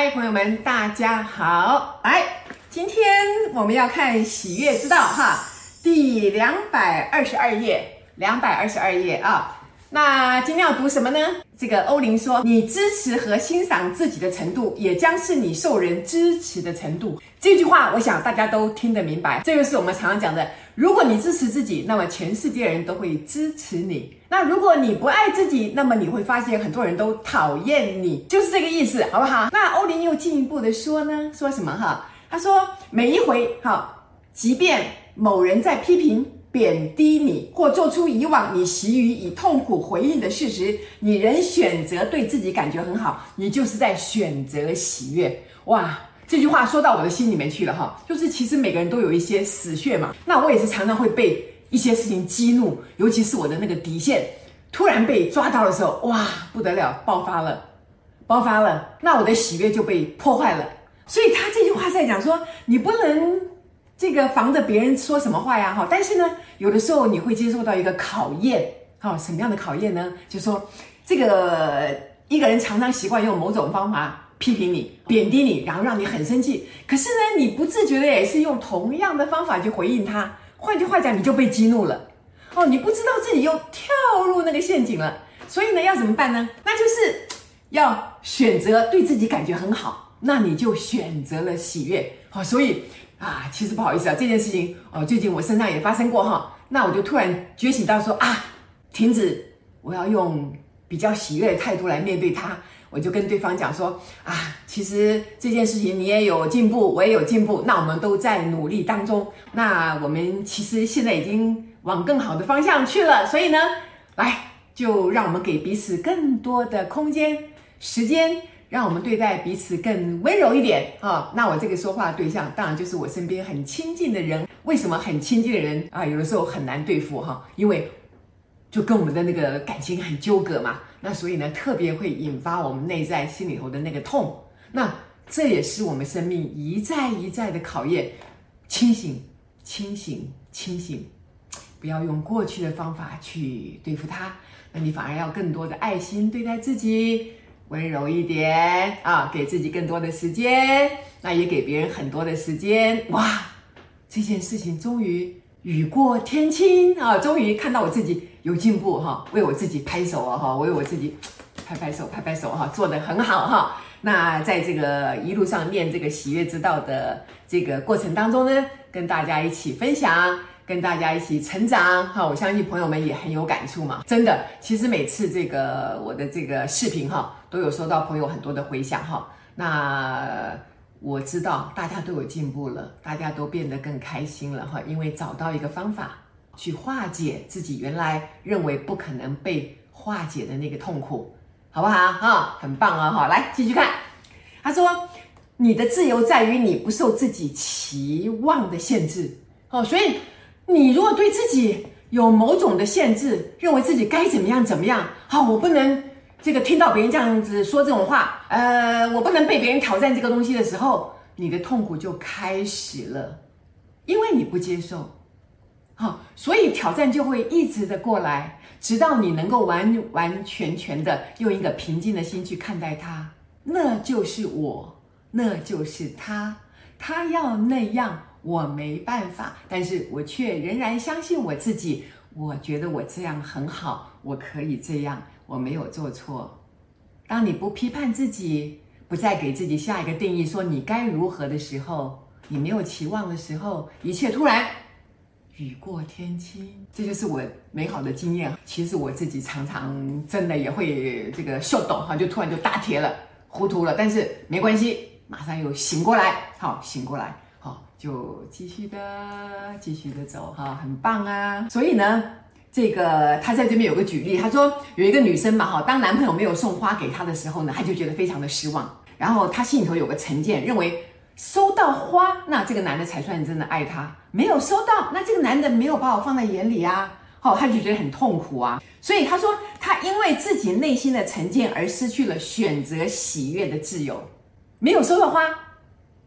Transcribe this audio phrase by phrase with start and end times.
[0.00, 1.98] 嗨，朋友们，大家好！
[2.04, 2.22] 来，
[2.70, 3.04] 今天
[3.52, 5.44] 我们要看《喜悦之道》哈，
[5.82, 9.60] 第两百二十二页，两百二十二页啊。
[9.90, 11.18] 那今天要读什么呢？
[11.58, 19.42] 这个欧林说：“你支持和欣赏自己的程度，也将是你受人支持的程度。”这句话，我想大家都听得明白。
[19.44, 29.48] 这就是我们常常讲的：如果你支持自己，那么全世界人都会支持你；那如果你不爱自己，那么你会发现很多人都讨厌你，就是这个意思，好不好？
[29.52, 32.06] 那欧林又进一步的说呢，说什么哈？
[32.30, 32.60] 他说
[32.90, 33.94] ：“每一回哈，
[34.32, 45.42] 即便某人在批评。”贬低你，或做出以往你习于以痛苦回应的事实，你仍选择对自己感觉很好，你就是在选择喜悦。
[45.66, 50.14] 哇，这句话说到我的心里面去了哈，就是其实每个人都有一些死穴嘛。
[50.24, 54.26] 那我也是常常会被一些事情激怒，尤其是我的那个底线
[54.72, 57.64] 突然被抓到的时候，哇，不得了，爆发了，
[58.26, 60.64] 爆发了，那我的喜悦就被破坏了。
[61.06, 63.40] 所以他这句话在讲说，你不能。
[64.00, 65.84] 这个防着别人说什么话呀，哈！
[65.90, 68.64] 但是呢，有的时候你会接受到一个考验，
[69.00, 70.12] 哈，什么样的考验呢？
[70.28, 70.70] 就说，
[71.04, 76.68] 这个一个人常常习惯用某种方法批评你、贬低你，然后让你很生气。
[76.86, 80.32] 可是呢，你不自觉的也是用同样的方法去回应他。
[80.58, 82.08] 换句话讲，你就被激怒了，
[82.54, 85.22] 哦，你不知道自己又跳入那个陷阱了。
[85.48, 86.46] 所以呢，要怎么办呢？
[86.62, 87.26] 那就是
[87.70, 92.82] 要选择对自己感觉很好，那你就选择了喜悦，好，所以。
[93.18, 96.56] 啊，其实不好意思啊，这件事情哦，最近我身上也发生过哈。
[96.68, 98.44] 那我就突然觉醒到说啊，
[98.92, 99.44] 停止，
[99.82, 102.56] 我要用比较喜悦的态度来面对它。
[102.90, 109.26] 我就跟对方讲说啊，其实这件事情你也有进步，我也有进步，那我们都在努力当中。
[109.52, 113.58] 那我们其实现在已经往更好的方向去了，所以呢，
[114.16, 117.38] 来，就让我们给彼此更多的空间、
[117.80, 118.42] 时间。
[118.70, 121.32] 让我们对待彼此更温柔一点啊！
[121.34, 124.46] 那我这个说话对象当然就是我身边很亲近的人。
[124.64, 127.42] 为什么很亲近的人啊，有的时候很难对付哈？
[127.56, 127.90] 因为
[128.70, 130.80] 就跟我们的那个感情很纠葛嘛。
[131.00, 134.38] 那所以呢，特别会引发我们内在心里头的那个痛。
[134.72, 134.94] 那
[135.28, 138.10] 这也是我们生命一再一再的考验。
[138.66, 139.22] 清醒，
[139.62, 141.06] 清醒，清醒！
[141.80, 144.34] 不要用过去的方法去对付他，
[144.72, 147.32] 那你反而要更多的爱心对待自己。
[147.68, 153.04] 温柔一点啊，给自己更多的时间，那也给别人很多的时间。
[153.10, 153.42] 哇，
[154.08, 157.18] 这件事情终于雨过天晴啊！
[157.18, 161.16] 终于看到我自己有进步哈，为我自己拍手啊哈，为我自己
[161.66, 163.76] 拍拍手，拍拍手哈，做得很好哈。
[164.00, 170.38] 那在这个一路上念这个喜悦之道的这个过程当中呢，跟大家一起分享。
[170.68, 174.02] 跟大家一起成长哈，我相信朋友们也很有感触嘛。
[174.06, 179.26] 真的，其实每次这个我的这个视频哈，都有收到朋友很多的回响哈。
[179.54, 180.52] 那
[181.00, 186.18] 我知道大家都有进步了，大家都变得更开心了哈，因为找到一个方法
[186.58, 191.34] 去化解自己原来认为不可能被化解的那个痛苦，
[191.70, 192.58] 好不好哈？
[192.60, 193.26] 很棒啊哈！
[193.26, 193.88] 来继续看，
[194.62, 195.08] 他说
[195.56, 199.34] ：“你的自由在于你不受自己期望的限制
[199.70, 200.16] 哦，所以。”
[200.70, 206.04] 你如果对自己有某种的限制，认为自己该怎么样怎么样，好，我不能
[206.42, 213.38] 这个听到别人这样子说这种话，呃，我不能被别人挑战这个东西的时候，你的痛苦就开始了，
[214.04, 215.10] 因为你不接受，
[216.00, 223.28] 好，所以挑战就会一直的过来，直到你能够完完全全的用一个平静的心去看待它，
[223.64, 224.96] 那就是我，
[225.32, 226.56] 那就是他，
[226.98, 228.22] 他要那样。
[228.42, 232.04] 我没办法，但是我却仍然相信我自己。
[232.32, 236.56] 我觉得我这样很好，我可以这样，我没有做错。
[237.26, 244.64] 当你不批判自己，不再给自己下一个定义，说你该如何的时候，你没有期望的时候，一切突然
[245.58, 247.42] 雨过天晴，这就是我
[247.72, 248.56] 美好的经验。
[248.64, 253.12] 其实我自己常常真的也会这个秀逗哈，就突然就打铁了，
[253.48, 257.36] 糊涂了，但是没关系，马上又醒过来，好，醒过来。
[257.58, 258.96] 好就继续的，
[259.80, 261.68] 继续的走哈，很棒啊！
[261.68, 262.22] 所以呢，
[262.70, 268.88] 这个他在这边有个举例，他说有一个女生嘛哈，当男朋友没有送花给她的时候呢，她就觉得非常的失望。
[269.16, 271.02] 然后她心里头有个成见，认为
[271.38, 278.82] 收到花，那这个男的才算真的爱她；没有收到，那这个男的没有把我放在眼里啊，好，他就觉得很痛苦啊。
[279.00, 284.22] 所以他说，他因为自己内心的成见而失去了选择喜悦的自由，
[284.78, 285.42] 没有收到花，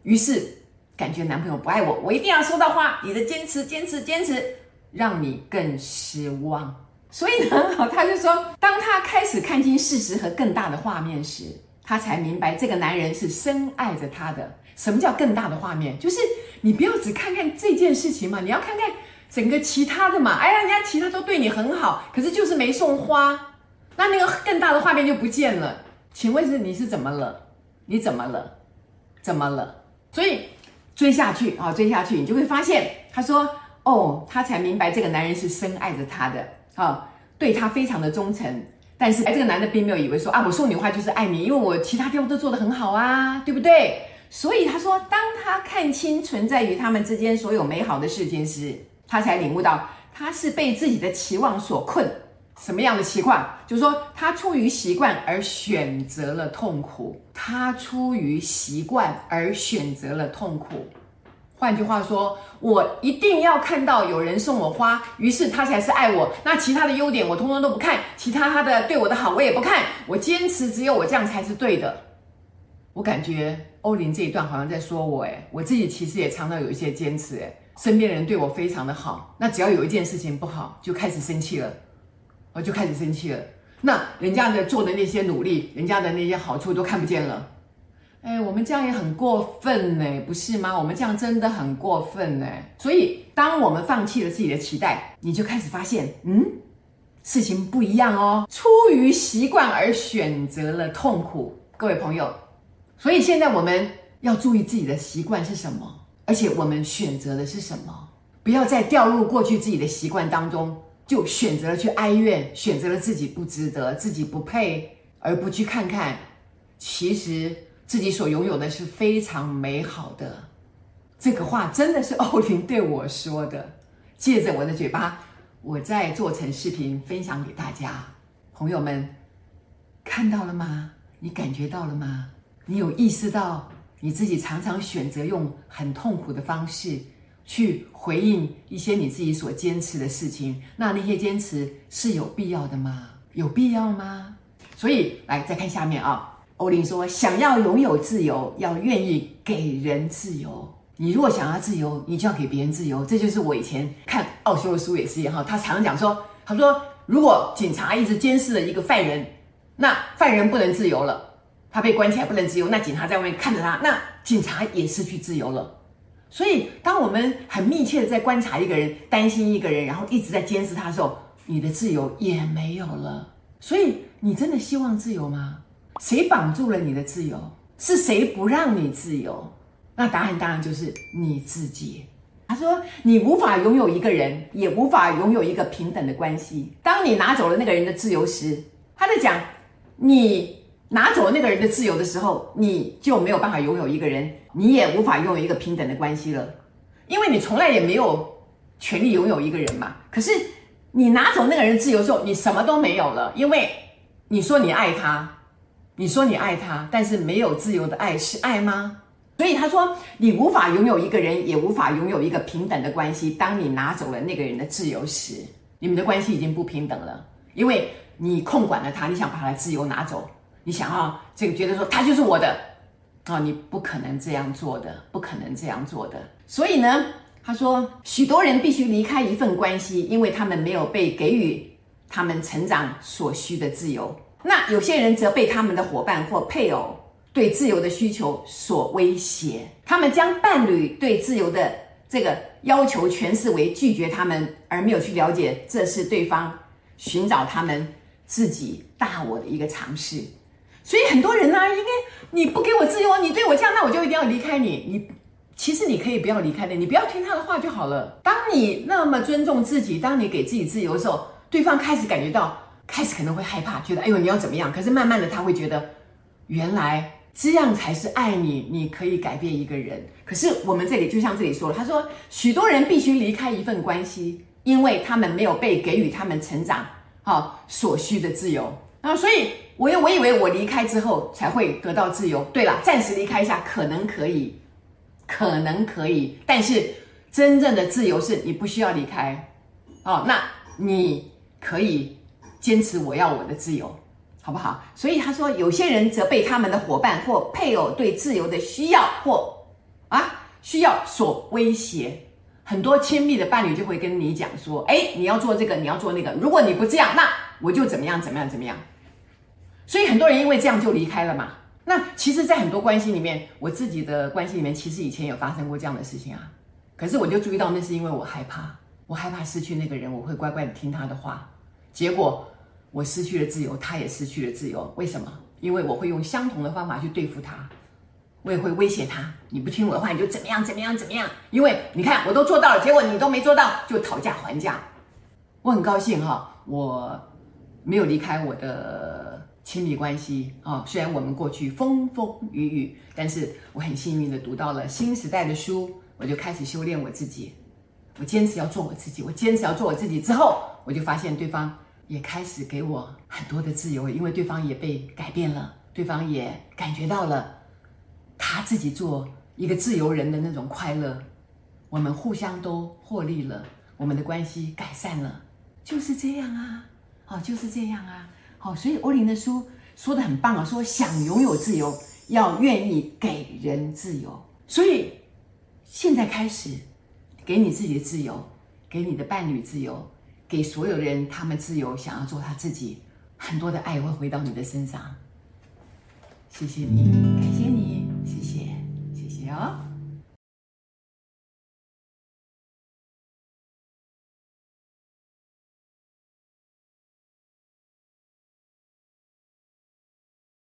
[0.01, 0.57] 于是。
[0.97, 2.99] 感觉男朋友不爱我，我一定要收到花。
[3.03, 4.55] 你的坚持，坚持，坚持，
[4.91, 6.75] 让你更失望。
[7.09, 11.45] 所以呢，他就说，当他开始看清事实和更大的画面时，
[11.83, 14.57] 他才明白这个男人是深爱着他的。
[14.75, 15.99] 什么叫更大的画面？
[15.99, 16.17] 就是
[16.61, 18.89] 你不要只看看这件事情嘛，你要看看
[19.29, 20.37] 整个其他的嘛。
[20.39, 23.55] 哎呀，人家其他都对你很好，可是就是没送花，
[23.97, 25.83] 那那个更大的画面就不见了。
[26.13, 27.49] 请问是你是怎么了？
[27.85, 28.59] 你怎么了？
[29.21, 29.83] 怎么了？
[30.11, 30.45] 所以
[30.95, 33.47] 追下去啊，追下去，你就会发现，他说
[33.83, 38.65] ：“哦，他才明白这个男人是深爱着他的，啊，对他非常的忠诚。
[39.01, 44.00] 但是，哎，这个男的并没有以为说啊，我送你花就是爱你，因为我其他地方都做得很好啊，对不对？
[44.30, 48.75] 所以他说，当他看清存在于他们之间所有美好的事情时，
[49.07, 52.07] 他才领悟到他是被自己的期望所困。
[52.59, 53.44] 什么样的期望？
[53.65, 57.19] 就是说，他出于习惯而选择了痛苦。
[57.33, 60.86] 他出于习惯而选择了痛苦。
[61.61, 66.27] 换句话说，我一定要看到有人送我花，于是他才是爱我。
[66.43, 69.83] 那其他的优点我通通都不看，其他他的对我的好我也不看。
[70.07, 71.95] 我坚持只有我这样才是对的。
[72.93, 81.71] 我感觉欧林这一段好像在说我，诶，我自己其实也常常有一些坚持，诶，身边人对我非常的好，那只要有一件事情不好，就开始生气了。
[82.53, 83.39] 我就开始生气了。
[83.81, 87.47] 那人家的做的那些努力，人家的那些好处都看不见了。
[88.21, 90.77] 哎，我们这样也很过分呢，不是吗？
[90.77, 92.47] 我们这样真的很过分呢。
[92.77, 96.45] 所以，当我们放弃了自己的期待，你就开始发现，嗯，
[97.23, 98.47] 事情不一样哦。
[98.50, 102.31] 出于习惯而选择了痛苦，各位朋友。
[102.97, 103.89] 所以现在我们
[104.21, 105.91] 要注意自己的习惯是什么，
[106.25, 108.07] 而且我们选择的是什么，
[108.44, 110.75] 不要再掉入过去自己的习惯当中。
[111.07, 114.89] 就选择了去哀怨，选择了自己不值得、自己不配，
[115.19, 116.17] 而不去看看，
[116.77, 117.53] 其实
[117.91, 120.41] 自己所拥有的是非常美好的。
[121.19, 123.69] 这个话真的是欧林对我说的，
[124.17, 125.19] 借着我的嘴巴，
[125.61, 128.05] 我再做成视频分享给大家。
[128.53, 129.05] 朋友们，
[130.05, 130.89] 看到了吗？
[131.19, 132.29] 你感觉到了吗？
[132.65, 136.97] 你有意识到你自己常常选择用很痛苦的方式，
[137.43, 143.09] 去回应一些你自己所坚持的事情，那那些坚持是有必要的吗？
[143.33, 144.38] 有必要吗？
[144.77, 146.30] 所以来再看下面啊，
[146.61, 150.71] 欧林说，想要拥有自由，要愿意给人自由。
[150.95, 153.03] 你如果想要自由，你就要给别人自由。
[153.03, 156.15] 这就是我以前看奥修的书也是一样哈，他常常讲说，
[156.45, 159.25] 他说如果警察一直监视了一个犯人，
[159.75, 161.33] 那犯人不能自由了，
[161.71, 165.79] 他被关起来不能自由，那警察在外面看着他，那警察也失去自由了。
[166.29, 171.17] 所以，当我们很密切的在观察一个人，担心一个人，然后一直在监视他的时候，
[171.47, 173.27] 你的自由也没有了。
[173.59, 175.57] 所以，你真的希望自由吗？
[176.01, 177.38] 谁绑住了你的自由？
[177.77, 179.53] 是谁不让你自由？
[179.95, 182.06] 那答案当然就是你自己。
[182.48, 186.74] 他说，你无法拥有一个人，也无法拥有一个平等的关系。
[186.81, 188.62] 当你拿走了那个人的自由时，
[188.95, 189.39] 他在讲
[189.95, 190.59] 你。
[190.94, 196.45] 拿走那个人的自由的时候，你就没有办法拥有一个人，你也无法拥有一个平等的关系了，
[197.07, 198.30] 因为你从来也没有
[198.77, 199.95] 权利拥有一个人嘛。
[200.12, 200.31] 可是
[200.92, 203.69] 你拿走那个人自由的时候，你什么都没有了，因为
[204.27, 205.31] 你说你爱他，
[206.01, 208.98] 你说你爱他，但是没有自由的爱是爱吗？
[209.38, 213.30] 所以他说，你无法拥有一个人，也无法拥有一个平等的关系。
[213.30, 215.36] 当你拿走了那个人的自由时，
[215.77, 217.88] 你们的关系已经不平等了，因为
[218.18, 220.27] 你控管了他，你想把他自由拿走。
[220.63, 222.60] 你想要这个觉得说他就是我的
[223.25, 226.17] 啊、你不可能这样做的，不可能这样做的。
[226.48, 227.05] 所以呢，
[227.43, 231.72] 他说许多人必须离开一份关系，因为他们没有被给予
[232.10, 234.15] 他们成长所需的自由。
[234.43, 236.98] 那有些人则被他们的伙伴或配偶
[237.33, 241.71] 对自由的需求所威胁，他们将伴侣对自由的
[242.10, 246.51] 这个要求诠释为拒绝他们，而没有去了解这是对方
[246.98, 247.88] 寻找他们
[248.25, 250.21] 自己大我的一个尝试。
[250.83, 251.89] 所以很多人呢、啊，应该
[252.31, 254.86] 你不给我自由，你对我这样，那我就一定要离开你。
[254.89, 255.07] 你
[255.55, 258.19] 其实你可以不要离开的，你不要听他的话就好了。
[258.24, 262.57] 当你那么尊重自己，当你给自己自由的时候，对方开始感觉到，
[262.91, 264.71] 开始可能会害怕，觉得哎呦你要怎么样？
[264.71, 265.89] 可是慢慢的他会觉得，
[266.48, 270.05] 原来这样才是爱你，你可以改变一个人。
[270.25, 276.86] 可是我们这里就像这里说了，他说许多人必须离开一份关系，因为他们没有被给予他们成长
[277.24, 278.77] 好所需的自由。
[279.01, 279.50] 然后所以。
[279.77, 282.43] 我我以为我离开之后才会得到自由。
[282.53, 284.55] 对了，暂时离开一下可能可以，
[285.25, 286.88] 可能可以，但是
[287.31, 289.50] 真正的自由是你不需要离开，
[290.03, 290.39] 哦，那
[290.77, 292.15] 你可以
[292.62, 293.94] 坚持我要我的自由，
[294.41, 294.82] 好不好？
[294.96, 299.53] 所以他说，有些人则被他们的伙伴或配偶对自由的需要或
[300.08, 302.18] 啊需要所威胁。
[302.63, 307.27] 很多亲密的伴侣就会跟你讲说，哎，你要做这个，你要做那个，如果你不这样，那
[307.60, 308.77] 我就怎么样怎么样怎么样。
[309.86, 311.50] 所以很多人因为这样就离开了嘛，
[311.84, 316.50] 那其实，在很多关系里面，我自己的关系里面，其实以前有发生过这样的事情啊。
[316.96, 318.74] 可是我就注意到，那是因为我害怕，
[319.08, 321.50] 我害怕失去那个人，我会乖乖的听他的话。
[321.91, 322.50] 结果
[322.91, 324.93] 我失去了自由，他也失去了自由。
[324.98, 325.31] 为什么？
[325.60, 327.69] 因为我会用相同的方法去对付他，
[328.41, 331.29] 我也会威胁他：你不听我的话，你就怎么样怎么样怎么样。
[331.51, 334.79] 因为你看，我都做到了，结果你都没做到，就讨价还价。
[335.62, 337.21] 我很高兴哈，我
[337.83, 340.83] 没有离开我的亲密关系啊。
[340.88, 346.01] 虽然我们过去风风雨雨，但是我很幸运的读到了新时代的书。
[346.17, 347.55] 我就开始修炼我自己，
[348.19, 350.21] 我坚持要做我自己，我坚持要做我自己。
[350.21, 351.75] 之后，我就发现对方
[352.12, 357.58] 也开始给我很多的自由，因为对方也被改变了，对方也感觉到了
[358.38, 359.25] 他自己做
[359.56, 361.18] 一个自由人的那种快乐。
[361.89, 363.63] 我们互相都获利了，
[363.96, 365.41] 我们的关系改善了，
[365.86, 366.84] 就是这样啊，
[367.24, 369.65] 好，就是这样啊，好，所以欧林的书
[369.96, 375.13] 说的很棒啊，说想拥有自由，要愿意给人自由，所以。
[375.84, 376.77] 现在开始，
[377.46, 378.41] 给你自己的自由，
[378.89, 380.10] 给你的伴侣自由，
[380.51, 382.98] 给所有人他们自由，想要做他自己，
[383.38, 385.01] 很多的爱会回到你的身上。
[386.50, 388.75] 谢谢你，感谢你，谢谢，
[389.15, 389.80] 谢谢哦。